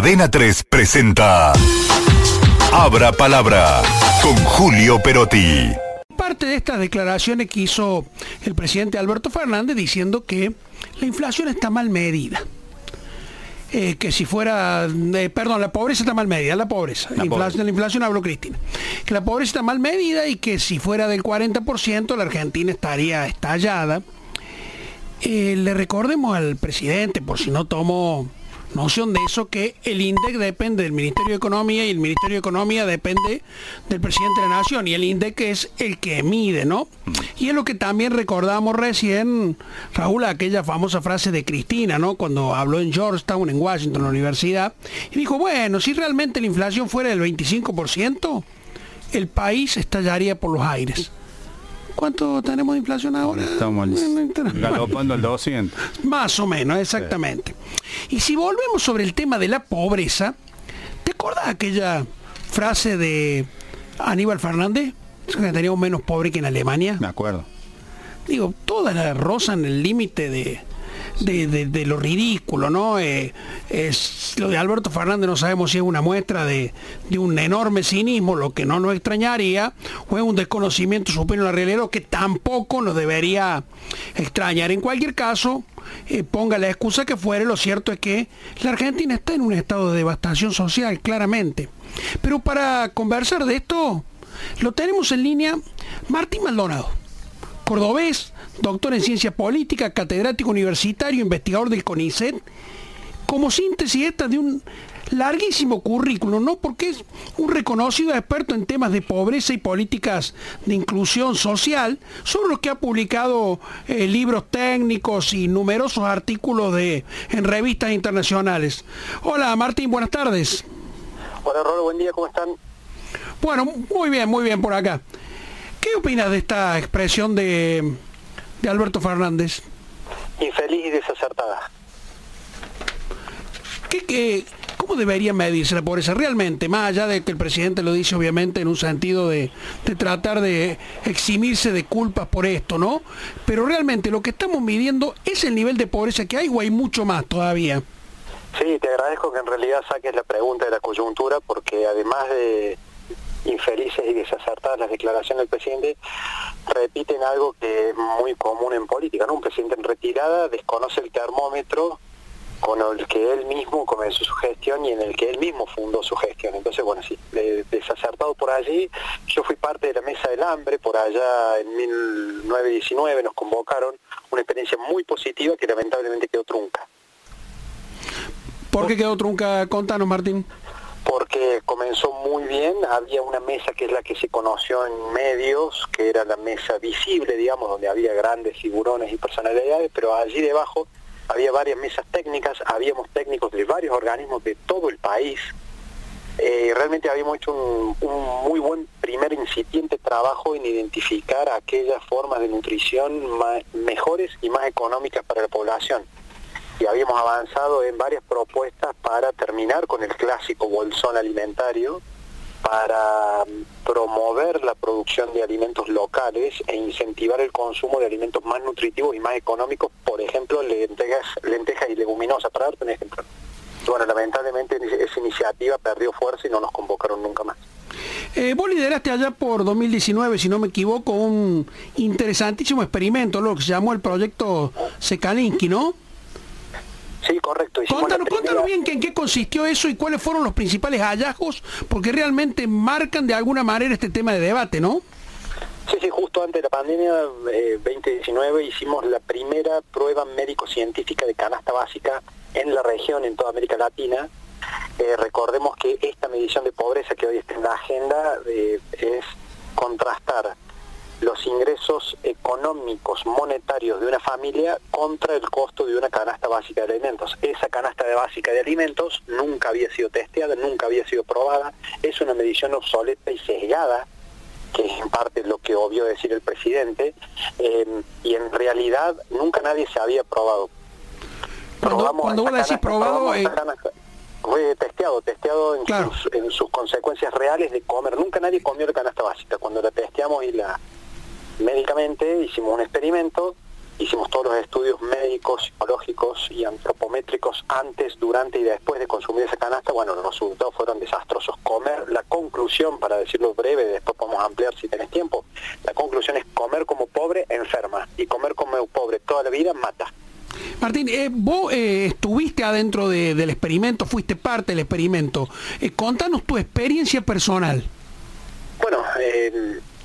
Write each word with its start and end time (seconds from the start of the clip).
Adena 0.00 0.30
3 0.30 0.64
presenta 0.64 1.52
Abra 2.72 3.12
Palabra 3.12 3.82
con 4.22 4.34
Julio 4.34 4.98
Perotti. 5.02 5.72
Parte 6.16 6.46
de 6.46 6.54
estas 6.54 6.78
declaraciones 6.78 7.50
que 7.50 7.60
hizo 7.60 8.06
el 8.46 8.54
presidente 8.54 8.96
Alberto 8.96 9.28
Fernández 9.28 9.76
diciendo 9.76 10.24
que 10.24 10.54
la 11.02 11.06
inflación 11.06 11.48
está 11.48 11.68
mal 11.68 11.90
medida. 11.90 12.40
Eh, 13.72 13.96
que 13.96 14.10
si 14.10 14.24
fuera, 14.24 14.88
eh, 14.88 15.28
perdón, 15.28 15.60
la 15.60 15.70
pobreza 15.70 16.02
está 16.02 16.14
mal 16.14 16.26
medida, 16.26 16.56
la 16.56 16.66
pobreza. 16.66 17.10
La, 17.14 17.26
inflación, 17.26 17.64
la 17.64 17.70
inflación 17.70 18.02
habló 18.02 18.22
Cristina. 18.22 18.56
Que 19.04 19.12
la 19.12 19.22
pobreza 19.22 19.50
está 19.50 19.62
mal 19.62 19.80
medida 19.80 20.26
y 20.28 20.36
que 20.36 20.58
si 20.58 20.78
fuera 20.78 21.08
del 21.08 21.22
40% 21.22 22.16
la 22.16 22.22
Argentina 22.22 22.72
estaría 22.72 23.26
estallada. 23.26 24.00
Eh, 25.20 25.56
le 25.58 25.74
recordemos 25.74 26.34
al 26.34 26.56
presidente, 26.56 27.20
por 27.20 27.38
si 27.38 27.50
no 27.50 27.66
tomó 27.66 28.30
noción 28.74 29.12
de 29.12 29.20
eso, 29.26 29.48
que 29.48 29.74
el 29.84 30.00
INDEC 30.00 30.36
depende 30.36 30.82
del 30.82 30.92
Ministerio 30.92 31.30
de 31.30 31.36
Economía 31.36 31.86
y 31.86 31.90
el 31.90 31.98
Ministerio 31.98 32.36
de 32.36 32.38
Economía 32.38 32.86
depende 32.86 33.42
del 33.88 34.00
presidente 34.00 34.40
de 34.40 34.48
la 34.48 34.56
Nación 34.56 34.86
y 34.88 34.94
el 34.94 35.04
INDEC 35.04 35.40
es 35.40 35.70
el 35.78 35.98
que 35.98 36.22
mide, 36.22 36.64
¿no? 36.64 36.88
Y 37.38 37.48
es 37.48 37.54
lo 37.54 37.64
que 37.64 37.74
también 37.74 38.12
recordamos 38.12 38.76
recién, 38.76 39.56
Raúl, 39.94 40.24
aquella 40.24 40.62
famosa 40.64 41.02
frase 41.02 41.30
de 41.30 41.44
Cristina, 41.44 41.98
¿no? 41.98 42.14
Cuando 42.14 42.54
habló 42.54 42.80
en 42.80 42.92
Georgetown, 42.92 43.50
en 43.50 43.60
Washington, 43.60 44.02
en 44.02 44.04
la 44.04 44.10
universidad, 44.10 44.74
y 45.10 45.18
dijo, 45.18 45.38
bueno, 45.38 45.80
si 45.80 45.92
realmente 45.92 46.40
la 46.40 46.46
inflación 46.46 46.88
fuera 46.88 47.10
del 47.10 47.20
25%, 47.20 48.44
el 49.12 49.26
país 49.26 49.76
estallaría 49.76 50.38
por 50.38 50.52
los 50.52 50.62
aires. 50.62 51.10
¿Cuánto 51.94 52.42
tenemos 52.42 52.74
de 52.74 52.78
inflación 52.78 53.16
ahora? 53.16 53.42
Estamos 53.42 53.88
galopando 54.54 55.14
al 55.14 55.22
200. 55.22 55.78
Más 56.04 56.38
o 56.40 56.46
menos, 56.46 56.78
exactamente. 56.78 57.54
Y 58.08 58.20
si 58.20 58.36
volvemos 58.36 58.82
sobre 58.82 59.04
el 59.04 59.14
tema 59.14 59.38
de 59.38 59.48
la 59.48 59.64
pobreza, 59.64 60.34
¿te 61.04 61.12
acuerdas 61.12 61.48
aquella 61.48 62.06
frase 62.50 62.96
de 62.96 63.46
Aníbal 63.98 64.40
Fernández? 64.40 64.94
Que 65.26 65.52
teníamos 65.52 65.78
menos 65.78 66.02
pobre 66.02 66.30
que 66.30 66.40
en 66.40 66.46
Alemania. 66.46 66.96
Me 67.00 67.06
acuerdo. 67.06 67.44
Digo, 68.26 68.54
todas 68.64 68.94
las 68.94 69.16
rozan 69.16 69.64
el 69.64 69.82
límite 69.82 70.30
de, 70.30 70.60
de, 71.20 71.84
lo 71.86 71.98
ridículo, 71.98 72.70
¿no? 72.70 72.98
Eh, 72.98 73.32
es, 73.68 74.34
lo 74.38 74.48
de 74.48 74.56
Alberto 74.56 74.90
Fernández 74.90 75.28
no 75.28 75.36
sabemos 75.36 75.70
si 75.70 75.78
es 75.78 75.82
una 75.82 76.00
muestra 76.00 76.44
de, 76.44 76.72
un 77.16 77.38
enorme 77.38 77.82
cinismo, 77.82 78.36
lo 78.36 78.52
que 78.52 78.64
no 78.64 78.80
nos 78.80 78.94
extrañaría, 78.94 79.72
o 80.08 80.16
es 80.16 80.22
un 80.22 80.36
desconocimiento 80.36 81.12
superior 81.12 81.46
a 81.46 81.50
la 81.50 81.56
realidad, 81.56 81.78
lo 81.78 81.90
que 81.90 82.00
tampoco 82.00 82.82
nos 82.82 82.96
debería 82.96 83.64
extrañar. 84.16 84.70
En 84.70 84.80
cualquier 84.80 85.14
caso, 85.14 85.64
eh, 86.08 86.24
ponga 86.24 86.58
la 86.58 86.68
excusa 86.68 87.04
que 87.04 87.16
fuere, 87.16 87.44
lo 87.44 87.56
cierto 87.56 87.92
es 87.92 87.98
que 87.98 88.28
la 88.62 88.70
Argentina 88.70 89.14
está 89.14 89.34
en 89.34 89.42
un 89.42 89.52
estado 89.52 89.92
de 89.92 89.98
devastación 89.98 90.52
social, 90.52 91.00
claramente. 91.00 91.68
Pero 92.22 92.38
para 92.38 92.90
conversar 92.90 93.44
de 93.44 93.56
esto, 93.56 94.04
lo 94.60 94.72
tenemos 94.72 95.12
en 95.12 95.22
línea 95.22 95.56
Martín 96.08 96.44
Maldonado, 96.44 96.88
cordobés, 97.64 98.32
doctor 98.60 98.94
en 98.94 99.00
ciencia 99.00 99.30
política, 99.30 99.90
catedrático 99.90 100.50
universitario, 100.50 101.22
investigador 101.22 101.70
del 101.70 101.84
CONICET, 101.84 102.36
como 103.26 103.50
síntesis 103.50 104.06
esta 104.06 104.28
de 104.28 104.38
un 104.38 104.62
larguísimo 105.10 105.82
currículo, 105.82 106.40
¿no? 106.40 106.56
Porque 106.56 106.90
es 106.90 107.04
un 107.36 107.50
reconocido 107.50 108.14
experto 108.14 108.54
en 108.54 108.66
temas 108.66 108.92
de 108.92 109.02
pobreza 109.02 109.52
y 109.52 109.58
políticas 109.58 110.34
de 110.66 110.74
inclusión 110.74 111.34
social, 111.34 111.98
sobre 112.22 112.48
lo 112.48 112.60
que 112.60 112.70
ha 112.70 112.76
publicado 112.76 113.60
eh, 113.88 114.06
libros 114.06 114.44
técnicos 114.50 115.32
y 115.32 115.48
numerosos 115.48 116.04
artículos 116.04 116.74
de, 116.74 117.04
en 117.30 117.44
revistas 117.44 117.90
internacionales. 117.92 118.84
Hola 119.22 119.54
Martín, 119.56 119.90
buenas 119.90 120.10
tardes. 120.10 120.64
Hola 121.44 121.62
Rolo, 121.62 121.84
buen 121.84 121.98
día, 121.98 122.12
¿cómo 122.12 122.26
están? 122.26 122.48
Bueno, 123.40 123.64
muy 123.64 124.10
bien, 124.10 124.28
muy 124.28 124.44
bien 124.44 124.60
por 124.60 124.74
acá. 124.74 125.00
¿Qué 125.80 125.94
opinas 125.96 126.30
de 126.30 126.38
esta 126.38 126.78
expresión 126.78 127.34
de, 127.34 127.96
de 128.62 128.68
Alberto 128.68 129.00
Fernández? 129.00 129.62
Infeliz 130.40 130.86
y 130.86 130.90
desacertada. 130.90 131.70
¿Qué, 133.88 134.44
cómo 134.76 134.94
debería 134.94 135.32
medirse 135.32 135.74
la 135.74 135.82
pobreza 135.82 136.14
realmente? 136.14 136.68
Más 136.68 136.88
allá 136.88 137.06
de 137.06 137.22
que 137.22 137.32
el 137.32 137.36
presidente 137.36 137.82
lo 137.82 137.92
dice 137.92 138.14
obviamente 138.14 138.60
en 138.60 138.68
un 138.68 138.76
sentido 138.76 139.28
de, 139.28 139.50
de 139.84 139.94
tratar 139.96 140.40
de 140.40 140.78
eximirse 141.04 141.72
de 141.72 141.84
culpas 141.84 142.28
por 142.28 142.46
esto, 142.46 142.78
¿no? 142.78 143.02
Pero 143.46 143.66
realmente 143.66 144.10
lo 144.10 144.22
que 144.22 144.30
estamos 144.30 144.62
midiendo 144.62 145.14
es 145.24 145.44
el 145.44 145.54
nivel 145.54 145.76
de 145.76 145.86
pobreza 145.86 146.24
que 146.26 146.36
hay 146.36 146.48
o 146.48 146.60
hay 146.60 146.70
mucho 146.70 147.04
más 147.04 147.26
todavía. 147.26 147.82
Sí, 148.58 148.78
te 148.80 148.88
agradezco 148.88 149.32
que 149.32 149.40
en 149.40 149.46
realidad 149.46 149.80
saques 149.88 150.14
la 150.14 150.22
pregunta 150.22 150.64
de 150.64 150.72
la 150.72 150.80
coyuntura 150.80 151.38
porque 151.40 151.86
además 151.86 152.28
de 152.28 152.78
infelices 153.44 154.04
y 154.06 154.12
desacertadas 154.12 154.78
las 154.78 154.90
declaraciones 154.90 155.42
del 155.42 155.48
presidente, 155.48 155.96
repiten 156.66 157.22
algo 157.22 157.54
que 157.58 157.90
es 157.90 157.96
muy 157.96 158.34
común 158.34 158.72
en 158.74 158.86
política, 158.86 159.26
¿no? 159.26 159.34
Un 159.34 159.40
presidente 159.40 159.76
en 159.76 159.84
retirada 159.84 160.48
desconoce 160.48 161.00
el 161.00 161.10
termómetro 161.10 161.98
con 162.60 162.80
el 162.80 163.06
que 163.06 163.32
él 163.32 163.46
mismo 163.46 163.86
comenzó 163.86 164.22
su 164.22 164.34
gestión 164.34 164.84
y 164.84 164.92
en 164.92 165.00
el 165.00 165.16
que 165.16 165.30
él 165.30 165.38
mismo 165.38 165.66
fundó 165.66 166.02
su 166.02 166.14
gestión. 166.16 166.54
Entonces, 166.54 166.84
bueno, 166.84 167.02
sí, 167.02 167.18
desacertado 167.70 168.34
por 168.34 168.50
allí, 168.50 168.90
yo 169.26 169.42
fui 169.42 169.56
parte 169.56 169.86
de 169.86 169.94
la 169.94 170.02
Mesa 170.02 170.28
del 170.28 170.42
Hambre, 170.42 170.78
por 170.78 170.96
allá 170.96 171.58
en 171.58 171.74
1919 171.74 173.22
nos 173.22 173.32
convocaron, 173.32 173.96
una 174.30 174.42
experiencia 174.42 174.76
muy 174.90 175.04
positiva 175.04 175.56
que 175.56 175.66
lamentablemente 175.66 176.28
quedó 176.28 176.44
trunca. 176.44 176.86
¿Por 178.70 178.86
qué 178.86 178.96
quedó 178.96 179.16
trunca? 179.16 179.66
Contanos, 179.66 180.06
Martín 180.06 180.44
porque 181.04 181.60
comenzó 181.64 182.12
muy 182.12 182.44
bien, 182.44 182.74
había 182.88 183.22
una 183.22 183.40
mesa 183.40 183.72
que 183.72 183.86
es 183.86 183.92
la 183.92 184.02
que 184.02 184.14
se 184.14 184.28
conoció 184.28 184.86
en 184.86 185.12
medios, 185.12 185.88
que 185.92 186.08
era 186.10 186.24
la 186.24 186.36
mesa 186.36 186.78
visible, 186.78 187.36
digamos, 187.36 187.68
donde 187.68 187.88
había 187.88 188.12
grandes 188.12 188.56
figurones 188.58 189.12
y 189.12 189.16
personalidades, 189.16 189.90
pero 189.94 190.14
allí 190.14 190.40
debajo 190.40 190.86
había 191.28 191.52
varias 191.52 191.78
mesas 191.78 192.04
técnicas, 192.10 192.58
habíamos 192.66 193.08
técnicos 193.10 193.50
de 193.52 193.64
varios 193.64 193.94
organismos 193.94 194.42
de 194.44 194.56
todo 194.66 194.88
el 194.88 194.98
país, 194.98 195.40
eh, 196.38 196.72
realmente 196.74 197.10
habíamos 197.10 197.36
hecho 197.36 197.52
un, 197.52 198.48
muy 198.48 198.60
buen 198.60 198.86
primer 199.00 199.32
incipiente 199.32 199.98
trabajo 199.98 200.54
en 200.54 200.64
identificar 200.64 201.48
aquellas 201.50 202.02
formas 202.04 202.40
de 202.40 202.48
nutrición 202.48 203.28
mejores 203.74 204.30
y 204.40 204.48
más 204.48 204.66
económicas 204.66 205.22
para 205.24 205.42
la 205.42 205.48
población 205.48 206.02
y 206.80 206.86
habíamos 206.86 207.18
avanzado 207.20 207.84
en 207.84 207.98
varias 207.98 208.22
propuestas 208.26 208.94
para 209.02 209.32
terminar 209.32 209.86
con 209.86 210.02
el 210.02 210.14
clásico 210.16 210.68
bolsón 210.68 211.16
alimentario, 211.16 212.00
para 212.62 213.44
mm, 213.44 213.84
promover 213.84 214.64
la 214.64 214.74
producción 214.74 215.32
de 215.34 215.42
alimentos 215.42 215.88
locales 215.88 216.54
e 216.66 216.76
incentivar 216.76 217.40
el 217.40 217.52
consumo 217.52 218.00
de 218.00 218.06
alimentos 218.06 218.44
más 218.44 218.62
nutritivos 218.62 219.14
y 219.14 219.20
más 219.20 219.34
económicos, 219.34 219.90
por 220.04 220.20
ejemplo, 220.20 220.62
lentejas, 220.62 221.26
lentejas 221.42 221.90
y 221.90 221.96
leguminosas, 221.96 222.50
para 222.50 222.66
darte 222.66 222.84
un 222.84 222.90
ejemplo. 222.90 223.22
Bueno, 223.86 224.06
lamentablemente 224.06 224.76
esa 224.76 225.20
iniciativa 225.20 225.76
perdió 225.78 226.12
fuerza 226.12 226.46
y 226.46 226.50
no 226.50 226.60
nos 226.60 226.70
convocaron 226.70 227.22
nunca 227.22 227.44
más. 227.44 227.56
Eh, 228.36 228.54
vos 228.54 228.68
lideraste 228.68 229.10
allá 229.10 229.32
por 229.32 229.64
2019, 229.64 230.38
si 230.38 230.48
no 230.48 230.58
me 230.58 230.68
equivoco, 230.68 231.12
un 231.12 231.66
interesantísimo 231.96 232.82
experimento, 232.82 233.40
lo 233.40 233.54
que 233.56 233.62
se 233.62 233.70
llamó 233.70 233.92
el 233.92 234.00
proyecto 234.00 234.72
Sekalinski, 234.98 235.68
¿no? 235.68 235.94
Sí, 237.30 237.38
correcto. 237.38 237.80
Cuéntanos, 237.88 238.64
bien 238.64 238.82
en 238.84 238.98
qué 238.98 239.14
consistió 239.14 239.64
eso 239.64 239.88
y 239.88 239.94
cuáles 239.94 240.20
fueron 240.20 240.42
los 240.42 240.52
principales 240.52 241.00
hallazgos, 241.00 241.62
porque 241.88 242.10
realmente 242.10 242.66
marcan 242.66 243.26
de 243.26 243.34
alguna 243.34 243.62
manera 243.62 243.94
este 243.94 244.10
tema 244.10 244.32
de 244.32 244.40
debate, 244.40 244.80
¿no? 244.80 245.00
Sí, 245.88 245.98
sí, 246.00 246.08
justo 246.10 246.42
antes 246.42 246.60
de 246.60 246.62
la 246.62 246.68
pandemia 246.70 247.12
2019 247.84 248.62
eh, 248.62 248.66
hicimos 248.66 249.06
la 249.06 249.20
primera 249.20 249.80
prueba 249.92 250.24
médico-científica 250.24 251.24
de 251.24 251.34
canasta 251.34 251.72
básica 251.72 252.20
en 252.54 252.74
la 252.74 252.82
región, 252.82 253.24
en 253.24 253.36
toda 253.36 253.50
América 253.50 253.76
Latina. 253.76 254.28
Eh, 254.98 255.16
recordemos 255.16 255.76
que 255.76 255.98
esta 256.02 256.26
medición 256.26 256.64
de 256.64 256.72
pobreza 256.72 257.14
que 257.14 257.26
hoy 257.26 257.38
está 257.38 257.54
en 257.54 257.62
la 257.62 257.74
agenda 257.74 258.38
eh, 258.46 258.80
es 258.92 259.24
contrastar 259.76 260.56
los 261.20 261.46
ingresos 261.46 262.16
económicos 262.22 263.24
monetarios 263.26 264.00
de 264.00 264.06
una 264.06 264.20
familia 264.20 264.78
contra 264.90 265.34
el 265.34 265.42
costo 265.50 265.84
de 265.84 265.96
una 265.96 266.08
canasta 266.08 266.48
básica 266.48 266.86
de 266.86 266.94
alimentos. 266.94 267.36
Esa 267.42 267.68
canasta 267.68 268.04
de 268.04 268.14
básica 268.14 268.52
de 268.52 268.60
alimentos 268.60 269.22
nunca 269.26 269.68
había 269.68 269.90
sido 269.92 270.08
testeada, 270.08 270.54
nunca 270.56 270.86
había 270.86 271.06
sido 271.06 271.24
probada, 271.24 271.72
es 272.02 272.20
una 272.20 272.34
medición 272.34 272.74
obsoleta 272.74 273.30
y 273.30 273.38
sesgada, 273.38 274.06
que 274.72 274.86
es 274.86 275.00
en 275.00 275.10
parte 275.10 275.42
lo 275.44 275.58
que 275.58 275.74
obvió 275.74 276.04
decir 276.04 276.32
el 276.32 276.40
presidente, 276.40 277.14
eh, 277.58 278.02
y 278.22 278.34
en 278.34 278.50
realidad 278.52 279.16
nunca 279.30 279.60
nadie 279.62 279.86
se 279.92 280.00
había 280.00 280.24
probado. 280.24 280.70
cuando 281.80 282.42
vos 282.42 282.52
decís 282.52 282.78
probado... 282.78 283.34
Eh, 283.34 283.44
fue 284.42 284.74
testeado, 284.76 285.20
testeado 285.20 285.76
en, 285.76 285.86
sus, 285.86 286.32
en 286.32 286.50
sus 286.50 286.70
consecuencias 286.70 287.32
reales 287.34 287.70
de 287.72 287.82
comer. 287.82 288.16
Nunca 288.18 288.40
nadie 288.40 288.62
comió 288.62 288.86
la 288.86 288.94
canasta 288.94 289.22
básica. 289.22 289.58
Cuando 289.58 289.82
la 289.82 289.90
testeamos 289.90 290.42
y 290.44 290.52
la 290.52 290.80
médicamente, 291.58 292.44
hicimos 292.44 292.74
un 292.74 292.80
experimento 292.80 293.56
hicimos 294.00 294.30
todos 294.30 294.46
los 294.46 294.56
estudios 294.56 295.00
médicos, 295.02 295.64
psicológicos 295.64 296.48
y 296.50 296.64
antropométricos 296.64 297.64
antes, 297.68 298.18
durante 298.18 298.58
y 298.58 298.62
después 298.62 298.98
de 298.98 299.06
consumir 299.06 299.44
esa 299.44 299.56
canasta, 299.56 299.92
bueno, 299.92 300.14
los 300.14 300.24
resultados 300.24 300.74
fueron 300.74 300.98
desastrosos. 300.98 301.56
Comer, 301.62 302.10
la 302.10 302.22
conclusión, 302.22 302.98
para 302.98 303.18
decirlo 303.18 303.54
breve, 303.54 303.84
después 303.84 304.16
podemos 304.16 304.42
ampliar 304.42 304.74
si 304.80 304.88
tenés 304.88 305.10
tiempo, 305.10 305.44
la 305.84 305.92
conclusión 305.92 306.36
es 306.38 306.44
comer 306.54 306.86
como 306.86 307.06
pobre 307.06 307.44
enferma 307.48 308.08
y 308.16 308.26
comer 308.26 308.54
como 308.54 308.86
pobre 308.86 309.20
toda 309.20 309.42
la 309.42 309.50
vida 309.50 309.74
mata. 309.74 310.12
Martín, 310.80 311.08
eh, 311.08 311.28
vos 311.30 311.72
eh, 311.72 312.06
estuviste 312.06 312.64
adentro 312.64 313.08
del 313.08 313.50
experimento, 313.50 314.06
fuiste 314.06 314.34
parte 314.34 314.72
del 314.72 314.80
experimento. 314.80 315.48
Eh, 315.80 315.90
contanos 315.90 316.42
tu 316.44 316.56
experiencia 316.56 317.20
personal. 317.20 317.84
Bueno, 318.80 319.04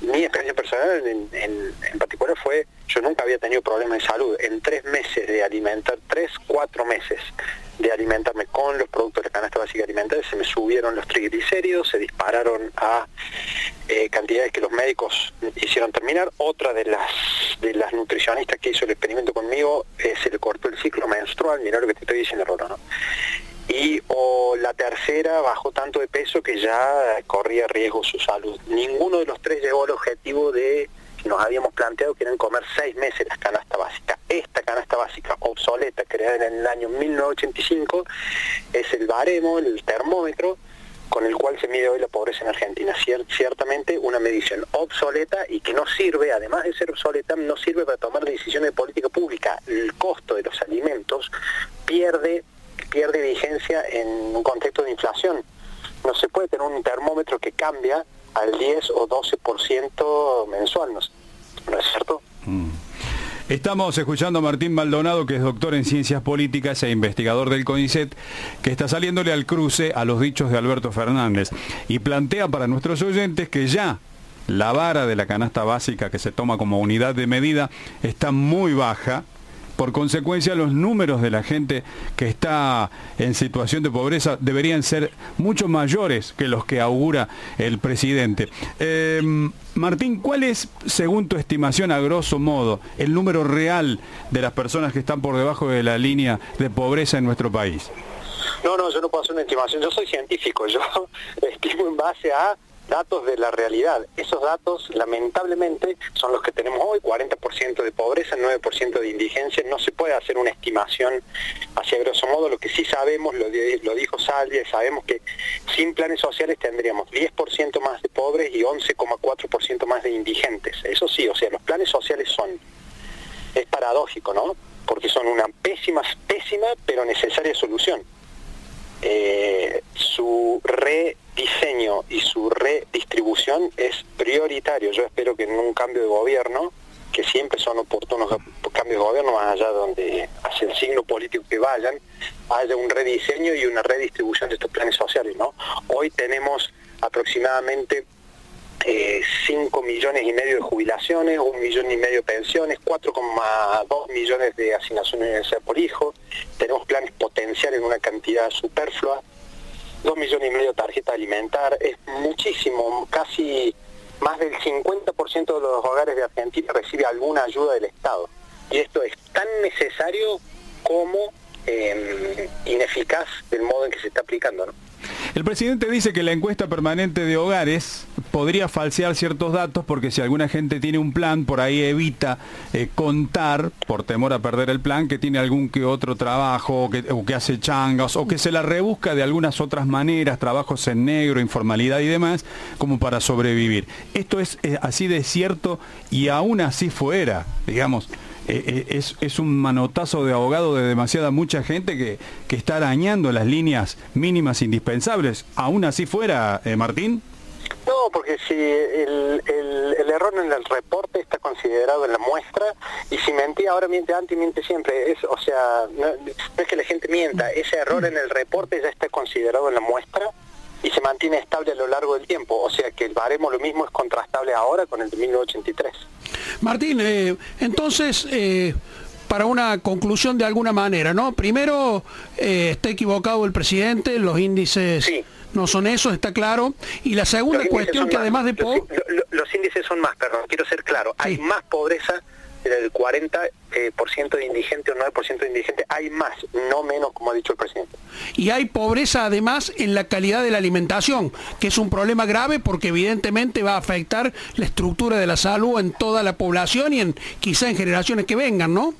mi 0.06 0.22
experiencia 0.24 0.54
personal 0.54 1.02
en, 1.06 1.98
particular 1.98 2.36
fue, 2.42 2.66
yo 2.88 3.00
nunca 3.00 3.24
había 3.24 3.38
tenido 3.38 3.62
problemas 3.62 3.98
de 3.98 4.06
salud. 4.06 4.36
En 4.40 4.60
tres 4.60 4.84
meses 4.84 5.26
de 5.26 5.42
alimentar, 5.42 5.98
tres, 6.08 6.30
cuatro 6.46 6.84
meses 6.84 7.20
de 7.78 7.92
alimentarme 7.92 8.46
con 8.46 8.78
los 8.78 8.88
productos 8.88 9.22
de 9.22 9.28
la 9.28 9.32
canasta 9.32 9.58
básica 9.58 9.84
alimentaria, 9.84 10.24
se 10.28 10.36
me 10.36 10.44
subieron 10.44 10.94
los 10.94 11.06
triglicéridos, 11.06 11.88
se 11.88 11.98
dispararon 11.98 12.72
a 12.76 13.06
eh, 13.88 14.08
cantidades 14.08 14.52
que 14.52 14.60
los 14.60 14.70
médicos 14.70 15.34
hicieron 15.56 15.92
terminar. 15.92 16.30
Otra 16.38 16.72
de 16.72 16.84
las 16.84 17.10
de 17.60 17.74
las 17.74 17.92
nutricionistas 17.92 18.58
que 18.58 18.70
hizo 18.70 18.84
el 18.84 18.92
experimento 18.92 19.32
conmigo 19.32 19.86
eh, 19.98 20.14
se 20.22 20.30
le 20.30 20.38
cortó 20.38 20.68
el 20.68 20.78
ciclo 20.78 21.08
menstrual, 21.08 21.60
mira 21.60 21.80
lo 21.80 21.86
que 21.86 21.94
te 21.94 22.00
estoy 22.00 22.18
diciendo, 22.18 22.44
Rolo, 22.44 22.68
¿no? 22.68 22.78
Y 23.68 24.00
o 24.08 24.56
la 24.56 24.74
tercera 24.74 25.40
bajó 25.40 25.72
tanto 25.72 26.00
de 26.00 26.08
peso 26.08 26.42
que 26.42 26.60
ya 26.60 27.22
corría 27.26 27.66
riesgo 27.66 28.04
su 28.04 28.18
salud. 28.18 28.58
Ninguno 28.68 29.18
de 29.18 29.26
los 29.26 29.40
tres 29.40 29.62
llegó 29.62 29.84
al 29.84 29.90
objetivo 29.90 30.52
de 30.52 30.88
nos 31.24 31.44
habíamos 31.44 31.72
planteado 31.74 32.14
que 32.14 32.24
eran 32.24 32.36
comer 32.36 32.62
seis 32.76 32.94
meses 32.96 33.26
la 33.28 33.36
canasta 33.36 33.76
básica. 33.76 34.18
Esta 34.28 34.62
canasta 34.62 34.96
básica 34.96 35.36
obsoleta, 35.40 36.04
creada 36.04 36.46
en 36.46 36.60
el 36.60 36.66
año 36.66 36.88
1985, 36.88 38.04
es 38.72 38.92
el 38.94 39.06
baremo, 39.06 39.58
el 39.58 39.82
termómetro 39.82 40.56
con 41.08 41.24
el 41.24 41.36
cual 41.36 41.58
se 41.60 41.68
mide 41.68 41.88
hoy 41.88 42.00
la 42.00 42.08
pobreza 42.08 42.42
en 42.42 42.48
Argentina. 42.48 42.94
ciertamente 43.28 43.98
una 43.98 44.18
medición 44.18 44.64
obsoleta 44.72 45.38
y 45.48 45.60
que 45.60 45.72
no 45.72 45.86
sirve, 45.86 46.32
además 46.32 46.64
de 46.64 46.72
ser 46.74 46.90
obsoleta, 46.90 47.36
no 47.36 47.56
sirve 47.56 47.84
para 47.84 47.96
tomar 47.96 48.24
decisiones 48.24 48.70
de 48.70 48.76
política 48.76 49.08
pública. 49.08 49.60
El 49.66 49.94
costo 49.94 50.34
de 50.34 50.42
los 50.42 50.60
alimentos 50.62 51.30
pierde 51.84 52.44
pierde 52.90 53.20
vigencia 53.22 53.82
en 53.88 54.08
un 54.36 54.42
contexto 54.42 54.82
de 54.82 54.90
inflación. 54.92 55.42
No 56.04 56.14
se 56.14 56.28
puede 56.28 56.48
tener 56.48 56.66
un 56.66 56.82
termómetro 56.82 57.38
que 57.38 57.52
cambia 57.52 58.04
al 58.34 58.58
10 58.58 58.90
o 58.90 59.08
12% 59.08 60.48
mensual, 60.48 60.92
¿no, 60.92 60.98
es 61.00 61.86
cierto? 61.90 62.20
Mm. 62.44 62.70
Estamos 63.48 63.96
escuchando 63.96 64.40
a 64.40 64.42
Martín 64.42 64.74
Maldonado, 64.74 65.24
que 65.24 65.36
es 65.36 65.42
doctor 65.42 65.74
en 65.76 65.84
ciencias 65.84 66.20
políticas 66.20 66.82
e 66.82 66.90
investigador 66.90 67.48
del 67.48 67.64
CONICET, 67.64 68.12
que 68.60 68.70
está 68.70 68.88
saliéndole 68.88 69.32
al 69.32 69.46
cruce 69.46 69.92
a 69.94 70.04
los 70.04 70.20
dichos 70.20 70.50
de 70.50 70.58
Alberto 70.58 70.90
Fernández 70.90 71.50
y 71.86 72.00
plantea 72.00 72.48
para 72.48 72.66
nuestros 72.66 73.02
oyentes 73.02 73.48
que 73.48 73.68
ya 73.68 74.00
la 74.48 74.72
vara 74.72 75.06
de 75.06 75.14
la 75.14 75.26
canasta 75.26 75.62
básica 75.62 76.10
que 76.10 76.18
se 76.18 76.32
toma 76.32 76.58
como 76.58 76.80
unidad 76.80 77.14
de 77.14 77.28
medida 77.28 77.70
está 78.02 78.32
muy 78.32 78.74
baja 78.74 79.24
por 79.76 79.92
consecuencia, 79.92 80.54
los 80.54 80.72
números 80.72 81.22
de 81.22 81.30
la 81.30 81.42
gente 81.42 81.82
que 82.16 82.28
está 82.28 82.90
en 83.18 83.34
situación 83.34 83.82
de 83.82 83.90
pobreza 83.90 84.38
deberían 84.40 84.82
ser 84.82 85.10
mucho 85.38 85.68
mayores 85.68 86.34
que 86.36 86.48
los 86.48 86.64
que 86.64 86.80
augura 86.80 87.28
el 87.58 87.78
presidente. 87.78 88.48
Em, 88.78 89.52
Martín, 89.74 90.20
¿cuál 90.20 90.42
es, 90.42 90.68
según 90.86 91.28
tu 91.28 91.36
estimación, 91.36 91.92
a 91.92 92.00
grosso 92.00 92.38
modo, 92.38 92.80
el 92.98 93.12
número 93.12 93.44
real 93.44 94.00
de 94.30 94.40
las 94.40 94.52
personas 94.52 94.92
que 94.92 95.00
están 95.00 95.20
por 95.20 95.36
debajo 95.36 95.68
de 95.68 95.82
la 95.82 95.98
línea 95.98 96.40
de 96.58 96.70
pobreza 96.70 97.18
en 97.18 97.24
nuestro 97.24 97.52
país? 97.52 97.90
No, 98.64 98.76
no, 98.76 98.90
yo 98.90 99.00
no 99.00 99.08
puedo 99.08 99.22
hacer 99.22 99.34
una 99.34 99.42
estimación. 99.42 99.82
Yo 99.82 99.90
soy 99.90 100.06
científico. 100.06 100.66
Yo 100.66 100.80
estimo 101.52 101.86
en 101.86 101.96
base 101.96 102.32
a 102.32 102.56
datos 102.88 103.26
de 103.26 103.36
la 103.36 103.50
realidad. 103.50 104.06
Esos 104.16 104.40
datos, 104.42 104.88
lamentablemente, 104.94 105.96
son 106.14 106.32
los 106.32 106.42
que 106.42 106.52
tenemos 106.52 106.80
hoy, 106.82 107.00
40% 107.00 107.82
de 107.82 107.92
pobreza, 107.92 108.36
9% 108.36 109.00
de 109.00 109.10
indigencia. 109.10 109.62
No 109.68 109.78
se 109.78 109.92
puede 109.92 110.14
hacer 110.14 110.38
una 110.38 110.50
estimación 110.50 111.22
hacia 111.74 111.98
grosso 111.98 112.26
modo. 112.28 112.48
Lo 112.48 112.58
que 112.58 112.68
sí 112.68 112.84
sabemos, 112.84 113.34
lo, 113.34 113.94
dijo 113.94 114.18
Salvia, 114.18 114.68
sabemos 114.70 115.04
que 115.04 115.20
sin 115.74 115.94
planes 115.94 116.20
sociales 116.20 116.58
tendríamos 116.58 117.08
10% 117.10 117.80
más 117.80 118.02
de 118.02 118.08
pobres 118.08 118.54
y 118.54 118.62
11,4% 118.62 119.86
más 119.86 120.02
de 120.02 120.10
indigentes. 120.10 120.76
Eso 120.84 121.08
sí, 121.08 121.28
o 121.28 121.34
sea, 121.34 121.50
los 121.50 121.62
planes 121.62 121.88
sociales 121.88 122.28
son, 122.28 122.58
es 123.54 123.66
paradójico, 123.66 124.32
¿no? 124.32 124.56
Porque 124.86 125.08
son 125.08 125.26
una 125.26 125.46
pésima, 125.62 126.02
pésima, 126.26 126.68
pero 126.84 127.04
necesaria 127.04 127.54
solución. 127.54 128.02
Eh, 129.02 129.82
su 129.94 130.60
rediseño 131.36 132.04
y 132.08 132.20
su 132.20 132.50
redistribución 132.50 133.70
es 133.76 134.04
prioritario. 134.16 134.90
Yo 134.92 135.04
espero 135.04 135.36
que 135.36 135.44
en 135.44 135.52
un 135.52 135.74
cambio 135.74 136.02
de 136.02 136.08
gobierno, 136.08 136.72
que 137.12 137.24
siempre 137.24 137.58
son 137.58 137.78
oportunos 137.78 138.28
cambios 138.72 138.98
de 139.00 139.08
gobierno, 139.08 139.32
más 139.32 139.52
allá 139.52 139.68
donde 139.68 140.28
hace 140.42 140.66
el 140.66 140.74
signo 140.74 141.02
político 141.02 141.44
que 141.48 141.58
vayan, 141.58 141.94
haya 142.50 142.76
un 142.76 142.90
rediseño 142.90 143.54
y 143.54 143.66
una 143.66 143.82
redistribución 143.82 144.48
de 144.48 144.54
estos 144.54 144.70
planes 144.70 144.96
sociales. 144.96 145.36
¿no? 145.36 145.54
Hoy 145.88 146.10
tenemos 146.10 146.72
aproximadamente 147.00 148.04
5 148.84 148.86
eh, 148.86 149.86
millones 149.86 150.22
y 150.22 150.32
medio 150.32 150.56
de 150.56 150.60
jubilaciones, 150.60 151.38
un 151.38 151.58
millón 151.60 151.90
y 151.90 151.96
medio 151.96 152.16
de 152.16 152.22
pensiones, 152.22 152.78
4,2 152.84 154.12
millones 154.12 154.54
de 154.56 154.74
asignaciones 154.74 155.48
por 155.64 155.78
hijo, 155.78 156.14
tenemos 156.58 156.86
planes 156.86 157.10
potenciales 157.12 157.80
en 157.80 157.86
una 157.86 157.98
cantidad 157.98 158.48
superflua, 158.50 159.22
2 160.06 160.16
millones 160.16 160.50
y 160.50 160.54
medio 160.54 160.68
de 160.68 160.74
tarjeta 160.74 161.12
alimentar, 161.12 161.76
es 161.80 161.96
muchísimo, 162.20 163.06
casi 163.10 163.74
más 164.20 164.38
del 164.38 164.54
50% 164.54 165.46
de 165.46 165.60
los 165.60 165.84
hogares 165.84 166.14
de 166.14 166.22
Argentina 166.22 166.72
recibe 166.72 167.04
alguna 167.04 167.42
ayuda 167.42 167.74
del 167.74 167.86
Estado. 167.86 168.28
Y 168.70 168.78
esto 168.78 169.02
es 169.02 169.12
tan 169.32 169.46
necesario 169.62 170.40
como 170.84 171.18
eh, 171.66 172.48
ineficaz 172.66 173.26
del 173.50 173.62
modo 173.62 173.84
en 173.84 173.90
que 173.90 173.98
se 173.98 174.08
está 174.08 174.20
aplicando. 174.20 174.66
¿no? 174.66 174.72
El 175.34 175.44
presidente 175.44 175.90
dice 175.90 176.12
que 176.12 176.22
la 176.22 176.30
encuesta 176.30 176.68
permanente 176.68 177.22
de 177.22 177.36
hogares 177.36 178.06
podría 178.36 178.68
falsear 178.68 179.16
ciertos 179.16 179.54
datos 179.54 179.82
porque 179.86 180.10
si 180.10 180.20
alguna 180.20 180.46
gente 180.46 180.78
tiene 180.78 180.98
un 180.98 181.14
plan, 181.14 181.46
por 181.46 181.58
ahí 181.58 181.80
evita 181.80 182.36
eh, 182.74 182.86
contar, 182.94 183.70
por 183.86 184.02
temor 184.02 184.34
a 184.34 184.40
perder 184.40 184.68
el 184.68 184.78
plan, 184.78 185.08
que 185.08 185.18
tiene 185.18 185.38
algún 185.38 185.70
que 185.70 185.86
otro 185.86 186.16
trabajo, 186.16 186.84
o 186.84 187.24
que, 187.24 187.34
hace 187.34 187.58
changas, 187.58 188.14
o 188.14 188.28
que 188.28 188.36
se 188.36 188.52
la 188.52 188.60
rebusca 188.60 189.14
de 189.14 189.22
algunas 189.22 189.58
otras 189.62 189.86
maneras, 189.86 190.38
trabajos 190.38 190.86
en 190.86 191.06
negro, 191.06 191.40
informalidad 191.40 192.00
y 192.00 192.08
demás, 192.08 192.44
como 192.76 192.98
para 192.98 193.22
sobrevivir. 193.22 193.86
Esto 194.12 194.38
es 194.38 194.58
eh, 194.62 194.76
así 194.82 195.06
de 195.06 195.24
cierto 195.24 195.80
y 196.10 196.28
aún 196.28 196.60
así 196.60 196.90
fuera, 196.90 197.46
digamos. 197.66 198.10
Eh, 198.48 198.84
eh, 198.90 199.02
es, 199.22 199.38
un 199.38 199.56
manotazo 199.56 200.26
de 200.26 200.34
abogado 200.34 200.74
de 200.74 200.82
demasiada 200.82 201.30
mucha 201.30 201.62
gente 201.62 201.96
que, 201.96 202.18
que 202.48 202.56
está 202.56 202.76
arañando 202.76 203.32
las 203.32 203.46
líneas 203.46 203.96
mínimas 204.12 204.60
indispensables. 204.60 205.46
¿Aún 205.54 205.86
así 205.86 206.04
fuera, 206.04 206.60
Martín? 206.76 207.22
No, 208.06 208.10
porque 208.10 208.36
si 208.46 208.54
el, 208.54 209.42
error 210.08 210.32
en 210.36 210.52
el 210.52 210.64
reporte 210.64 211.18
está 211.20 211.38
considerado 211.38 212.04
en 212.04 212.12
la 212.12 212.18
muestra, 212.18 212.66
y 213.10 213.18
si 213.18 213.32
mentía 213.32 213.72
ahora 213.72 213.88
miente 213.88 214.14
antes, 214.14 214.38
miente 214.38 214.62
siempre. 214.62 215.10
Es, 215.10 215.18
o 215.24 215.36
sea, 215.38 215.88
no, 215.90 216.06
es 216.56 216.68
que 216.68 216.76
la 216.76 216.84
gente 216.84 217.08
mienta, 217.08 217.50
ese 217.50 217.78
error 217.78 218.04
en 218.04 218.16
el 218.16 218.30
reporte 218.30 218.80
ya 218.80 218.90
está 218.90 219.08
considerado 219.08 219.68
en 219.68 219.74
la 219.74 219.80
muestra 219.80 220.30
y 220.84 220.90
se 220.90 221.00
mantiene 221.00 221.38
estable 221.38 221.72
a 221.72 221.74
lo 221.74 221.88
largo 221.88 222.16
del 222.16 222.28
tiempo. 222.28 222.62
O 222.62 222.70
sea 222.70 222.92
que 222.92 223.06
el 223.06 223.12
baremo 223.12 223.50
lo 223.50 223.58
mismo 223.58 223.84
es 223.84 223.90
contrastable 223.90 224.54
ahora 224.54 224.86
con 224.86 225.02
el 225.02 225.10
de 225.10 225.16
1983. 225.16 225.92
Martín, 226.60 227.00
eh, 227.00 227.36
entonces, 227.58 228.24
eh, 228.30 228.72
para 229.26 229.46
una 229.46 229.78
conclusión 229.78 230.38
de 230.38 230.44
alguna 230.44 230.72
manera, 230.72 231.12
¿no? 231.12 231.32
Primero, 231.32 232.04
eh, 232.36 232.70
está 232.70 232.88
equivocado 232.88 233.44
el 233.44 233.50
presidente, 233.50 234.20
los 234.20 234.38
índices 234.38 235.10
no 235.52 235.66
son 235.66 235.86
esos, 235.86 236.12
está 236.12 236.32
claro. 236.32 236.74
Y 237.04 237.14
la 237.14 237.24
segunda 237.24 237.66
cuestión 237.68 238.08
que 238.08 238.16
además 238.16 238.44
de... 238.44 238.52
Los, 238.52 238.80
los, 239.30 239.54
índices 239.54 239.86
son 239.86 240.00
más, 240.00 240.16
perdón, 240.16 240.42
quiero 240.48 240.64
ser 240.66 240.82
claro, 240.84 241.14
hay 241.18 241.38
más 241.38 241.62
pobreza 241.64 242.22
del 242.68 242.92
40% 242.92 243.50
eh, 243.72 243.92
de 244.36 244.46
indigente 244.46 244.92
o 244.92 244.94
9% 244.94 245.38
de 245.38 245.48
indigente. 245.48 245.84
Hay 245.88 246.10
más, 246.10 246.32
no 246.70 246.82
menos, 246.82 247.12
como 247.12 247.30
ha 247.30 247.34
dicho 247.34 247.52
el 247.52 247.58
presidente. 247.58 247.96
Y 248.36 248.50
hay 248.50 248.66
pobreza 248.66 249.26
además 249.26 249.72
en 249.76 249.94
la 249.94 250.04
calidad 250.04 250.42
de 250.42 250.50
la 250.50 250.58
alimentación, 250.58 251.32
que 251.60 251.68
es 251.68 251.78
un 251.78 251.90
problema 251.90 252.26
grave 252.26 252.58
porque 252.58 252.88
evidentemente 252.88 253.62
va 253.62 253.74
a 253.74 253.78
afectar 253.78 254.32
la 254.56 254.64
estructura 254.64 255.18
de 255.18 255.26
la 255.26 255.36
salud 255.36 255.78
en 255.78 255.92
toda 255.92 256.22
la 256.22 256.36
población 256.36 256.92
y 256.92 257.00
en 257.00 257.14
quizá 257.40 257.68
en 257.70 257.76
generaciones 257.76 258.26
que 258.26 258.36
vengan, 258.36 258.74
¿no? 258.74 258.94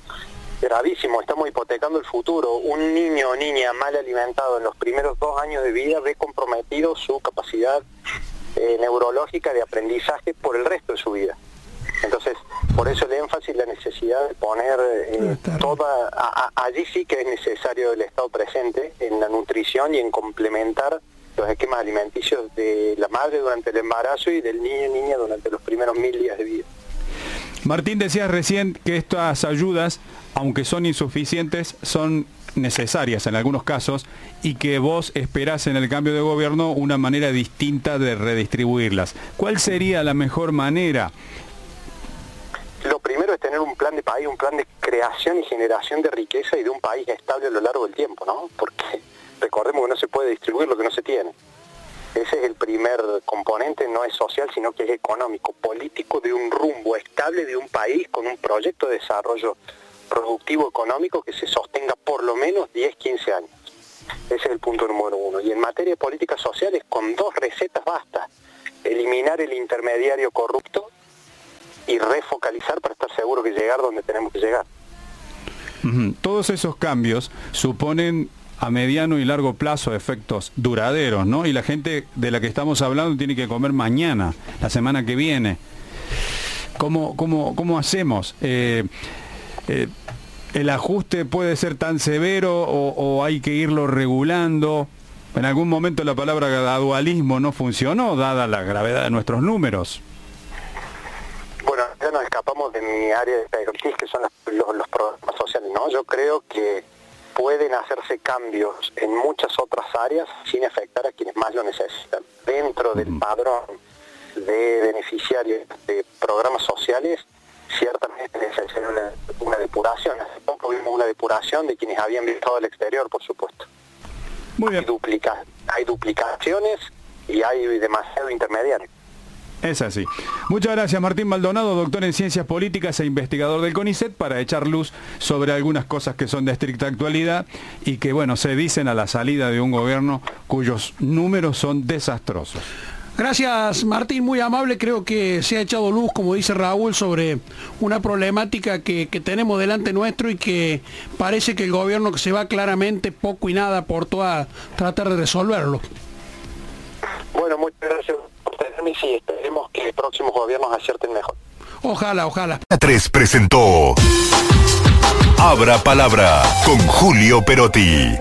Gravísimo, 0.67 1.21
estamos 1.21 1.49
hipotecando 1.49 1.99
el 1.99 2.05
futuro. 2.05 2.57
Un 2.57 2.93
niño 2.93 3.31
o 3.31 3.37
niña 3.37 3.73
mal 3.73 3.95
alimentado 3.95 4.59
en 4.59 4.65
los 4.65 4.77
primeros 4.77 5.17
dos 5.19 5.41
años 5.41 5.63
de 5.63 5.71
vida 5.71 6.01
ve 6.01 6.17
comprometido 6.17 6.97
su 6.97 7.21
capacidad 7.21 7.83
eh, 8.57 8.77
neurológica 8.81 9.53
de 9.53 9.63
aprendizaje 9.63 10.35
por 10.35 10.57
el 10.57 10.65
resto 10.65 10.93
de 10.93 10.99
su 10.99 11.13
vida. 11.13 11.37
Entonces, 12.03 12.37
Por 12.75 12.89
eso 12.89 13.07
el 13.07 13.13
énfasis 13.13 13.55
y 13.55 13.59
la 13.59 13.65
necesidad 13.65 14.29
de 14.29 14.35
poner 14.35 14.79
eh, 14.81 15.37
toda... 15.61 16.11
allí 16.57 16.85
sí 16.85 17.07
que 17.07 17.21
es 17.21 17.27
necesario 17.27 17.93
el 17.93 18.03
Estado 18.03 18.29
presente 18.29 18.93
en 19.01 19.19
la 19.21 19.29
nutrición 19.29 19.95
y 19.95 19.99
en 19.99 20.11
complementar 20.11 21.01
los 21.37 21.49
esquemas 21.49 21.81
alimenticios 21.81 22.55
de 22.55 22.97
la 22.99 23.09
madre 23.09 23.39
durante 23.39 23.71
el 23.71 23.79
embarazo 23.79 24.31
y 24.31 24.41
del 24.41 24.63
niño 24.63 24.87
y 24.87 24.89
niña 24.89 25.17
durante 25.17 25.51
los 25.51 25.63
primeros 25.63 25.97
mil 25.97 26.19
días 26.19 26.37
de 26.37 26.45
vida. 26.45 26.65
Martín, 27.67 27.99
decías 27.99 28.31
recién 28.31 28.79
que 28.85 28.97
estas 28.97 29.45
ayudas, 29.45 29.99
aunque 30.35 30.65
son 30.65 30.87
insuficientes, 30.87 31.75
son 31.83 32.27
necesarias 32.55 33.27
en 33.27 33.35
algunos 33.35 33.65
casos 33.65 34.07
y 34.41 34.55
que 34.55 34.79
vos 34.79 35.11
esperás 35.17 35.67
en 35.67 35.77
el 35.77 35.89
cambio 35.89 36.15
de 36.15 36.21
gobierno 36.21 36.71
una 36.71 36.97
manera 36.97 37.33
distinta 37.33 37.99
de 37.99 38.15
redistribuirlas. 38.15 39.17
¿Cuál 39.37 39.59
sería 39.59 40.05
la 40.05 40.15
mejor 40.15 40.53
manera? 40.53 41.11
Lo 42.85 43.01
primero 43.01 43.35
es 43.35 43.41
tener 43.41 43.59
un 43.59 43.75
plan 43.75 43.97
de 43.97 44.03
país, 44.05 44.29
un 44.29 44.37
plan 44.37 44.57
de 44.57 44.65
creación 44.79 45.41
y 45.41 45.43
generación 45.43 46.03
de 46.03 46.11
riqueza 46.13 46.57
y 46.57 46.63
de 46.63 46.71
un 46.71 46.81
país 46.81 47.09
estable 47.09 47.49
a 47.49 47.51
lo 47.51 47.61
largo 47.61 47.85
del 47.85 47.97
tiempo, 47.97 48.25
¿no? 48.25 48.49
Porque 48.57 49.03
recordemos 49.41 49.83
que 49.83 49.89
no 49.89 49.97
se 49.97 50.07
puede 50.07 50.31
distribuir 50.31 50.69
lo 50.69 50.77
que 50.77 50.85
no 50.85 50.91
se 50.93 51.03
tiene. 51.03 51.33
Ese 52.17 52.39
es 52.39 52.45
el 52.45 52.55
primer 52.55 52.99
componente, 53.27 53.87
no 53.89 54.03
es 54.03 54.15
social, 54.15 54.49
sino 54.55 54.73
que 54.73 54.85
es 54.85 54.91
económico, 54.91 55.53
político, 55.53 56.19
de 56.19 56.33
un 56.33 56.51
rumbo 56.51 56.97
estable 56.97 57.45
de 57.45 57.59
un 57.59 57.69
país 57.69 58.09
con 58.11 58.27
un 58.27 58.39
proyecto 58.39 58.87
de 58.87 58.95
desarrollo 58.95 59.59
productivo 60.09 60.67
económico 60.67 61.21
que 61.21 61.35
se 61.35 61.47
sostenga 61.47 61.95
por 61.95 62.25
lo 62.25 62.35
menos 62.35 62.73
10, 62.73 62.97
15 62.97 63.33
años. 63.35 63.51
Ese 64.31 64.35
es 64.37 64.47
el 64.47 64.61
punto 64.61 64.89
número 64.89 65.19
uno. 65.19 65.41
Y 65.43 65.53
en 65.53 65.61
materia 65.61 65.93
de 65.93 65.97
políticas 65.99 66.41
sociales, 66.41 66.85
con 66.89 67.15
dos 67.17 67.35
recetas 67.35 67.85
basta. 67.85 68.27
Eliminar 68.83 69.39
el 69.43 69.53
intermediario 69.53 70.31
corrupto 70.31 70.87
y 71.87 71.99
refocalizar 71.99 72.81
para 72.81 72.95
estar 72.95 73.15
seguro 73.15 73.43
que 73.43 73.51
llegar 73.51 73.83
donde 73.83 74.03
tenemos 74.03 74.33
que 74.33 74.39
llegar. 74.39 74.65
Todos 76.23 76.49
esos 76.49 76.77
cambios 76.77 77.31
suponen 77.53 78.31
a 78.59 78.71
mediano 78.71 79.19
y 79.19 79.25
largo 79.25 79.55
plazo 79.55 79.95
efectos 79.95 80.53
duraderos, 80.57 81.27
¿no? 81.27 81.47
Y 81.47 81.53
la 81.53 81.63
gente 81.63 82.07
de 82.15 82.31
la 82.31 82.41
que 82.41 82.47
estamos 82.47 82.83
hablando 82.83 83.17
tiene 83.17 83.37
que 83.37 83.49
comer 83.49 83.73
mañana, 83.73 84.35
la 84.61 84.71
semana 84.71 85.05
que 85.05 85.17
viene. 85.17 85.59
¿Cómo, 86.79 87.17
cómo, 87.17 87.55
cómo 87.55 87.79
hacemos? 87.79 88.35
Eh, 88.41 88.85
eh, 89.69 89.89
¿El 90.55 90.71
ajuste 90.71 91.25
puede 91.25 91.57
ser 91.57 91.75
tan 91.77 91.99
severo 91.99 92.63
o, 92.63 93.25
hay 93.25 93.41
que 93.41 93.51
irlo 93.51 93.87
regulando? 93.87 94.89
En 95.35 95.45
algún 95.45 95.69
momento 95.69 96.03
la 96.03 96.15
palabra 96.15 96.49
gradualismo 96.49 97.41
no 97.41 97.53
funcionó, 97.53 98.17
dada 98.17 98.47
la 98.47 98.63
gravedad 98.63 99.05
de 99.05 99.11
nuestros 99.11 99.43
números. 99.43 100.01
Bueno, 101.67 101.83
ya 102.01 102.11
nos 102.11 102.23
escapamos 102.23 102.73
de 102.73 102.81
mi 102.81 103.11
área 103.11 103.37
de 103.37 103.43
expertise, 103.43 103.97
que 103.99 104.07
son 104.07 104.23
los, 104.23 104.77
los 104.77 104.89
programas 104.89 105.37
sociales, 105.37 105.71
¿no? 105.75 105.91
Yo 105.91 106.05
creo 106.05 106.43
que 106.49 106.85
pueden 107.37 107.75
hacerse 107.75 108.19
cambios 108.19 108.93
en 108.97 109.15
muchas 109.15 109.53
otras 109.59 109.87
áreas 110.01 110.27
sin 110.51 110.65
afectar 110.65 111.07
a 111.07 111.13
quienes 111.13 111.37
más 111.37 111.55
lo 111.55 111.63
necesitan. 111.63 112.23
Dentro 112.47 112.95
del 112.95 113.19
padrón 113.19 113.65
de 114.35 114.81
beneficiarios 114.83 115.69
de 115.87 116.05
programas 116.19 116.63
sociales, 116.63 117.25
ciertamente 117.79 118.39
es 118.39 118.57
necesaria 118.57 119.13
una, 119.41 119.57
depuración. 119.59 120.19
Hace 120.19 120.41
poco 120.41 120.71
vimos 120.71 120.89
una 120.89 121.05
depuración 121.05 121.67
de 121.67 121.77
quienes 121.77 121.99
habían 121.99 122.25
viajado 122.25 122.57
al 122.57 122.65
exterior, 122.65 123.09
por 123.11 123.23
supuesto. 123.23 123.67
Muy 124.57 124.71
bien. 124.71 124.85
Hay, 124.85 124.87
duplica, 124.87 125.45
hay 125.69 125.85
duplicaciones 125.85 126.81
y 127.29 127.43
hay 127.43 127.67
demasiado 127.79 128.31
intermediario. 128.31 128.89
Es 129.63 129.83
así. 129.83 130.05
Muchas 130.49 130.73
gracias 130.73 131.01
Martín 131.01 131.29
Maldonado, 131.29 131.75
doctor 131.75 132.05
en 132.05 132.13
Ciencias 132.13 132.47
Políticas 132.47 133.01
e 133.01 133.07
investigador 133.07 133.63
del 133.63 133.73
CONICET, 133.73 134.13
para 134.13 134.41
echar 134.41 134.67
luz 134.67 134.93
sobre 135.19 135.53
algunas 135.53 135.85
cosas 135.87 136.15
que 136.15 136.29
son 136.29 136.45
de 136.45 136.53
estricta 136.53 136.87
actualidad 136.87 137.47
y 137.85 137.97
que, 137.97 138.13
bueno, 138.13 138.37
se 138.37 138.55
dicen 138.55 138.87
a 138.89 138.95
la 138.95 139.07
salida 139.07 139.51
de 139.51 139.61
un 139.61 139.71
gobierno 139.71 140.21
cuyos 140.47 140.95
números 140.99 141.59
son 141.59 141.87
desastrosos. 141.87 142.63
Gracias 143.17 143.85
Martín, 143.85 144.25
muy 144.25 144.41
amable. 144.41 144.77
Creo 144.77 145.03
que 145.03 145.43
se 145.43 145.57
ha 145.57 145.63
echado 145.63 145.91
luz, 145.91 146.11
como 146.15 146.35
dice 146.35 146.53
Raúl, 146.53 146.95
sobre 146.95 147.39
una 147.81 148.01
problemática 148.01 148.83
que, 148.83 149.07
tenemos 149.25 149.59
delante 149.59 149.95
nuestro 149.95 150.29
y 150.29 150.37
que 150.37 150.83
parece 151.17 151.55
que 151.55 151.65
el 151.65 151.73
gobierno 151.73 152.13
que 152.13 152.19
se 152.19 152.31
va 152.31 152.47
claramente 152.47 153.13
poco 153.13 153.49
y 153.49 153.55
nada 153.55 153.87
por 153.87 154.05
toda 154.05 154.49
tratar 154.77 155.09
de 155.09 155.17
resolverlo. 155.17 155.81
Bueno, 157.33 157.57
muchas 157.57 157.81
gracias 157.81 158.17
y 158.89 158.95
sí, 158.95 159.15
esperemos 159.15 159.71
que 159.71 159.93
próximos 159.93 160.33
gobiernos 160.33 160.73
acierten 160.73 161.13
mejor. 161.13 161.35
Ojalá, 161.83 162.27
ojalá. 162.27 162.61
3 162.79 163.09
presentó 163.11 163.95
Abra 165.39 165.79
Palabra 165.79 166.43
con 166.65 166.79
Julio 166.87 167.43
Perotti. 167.45 168.17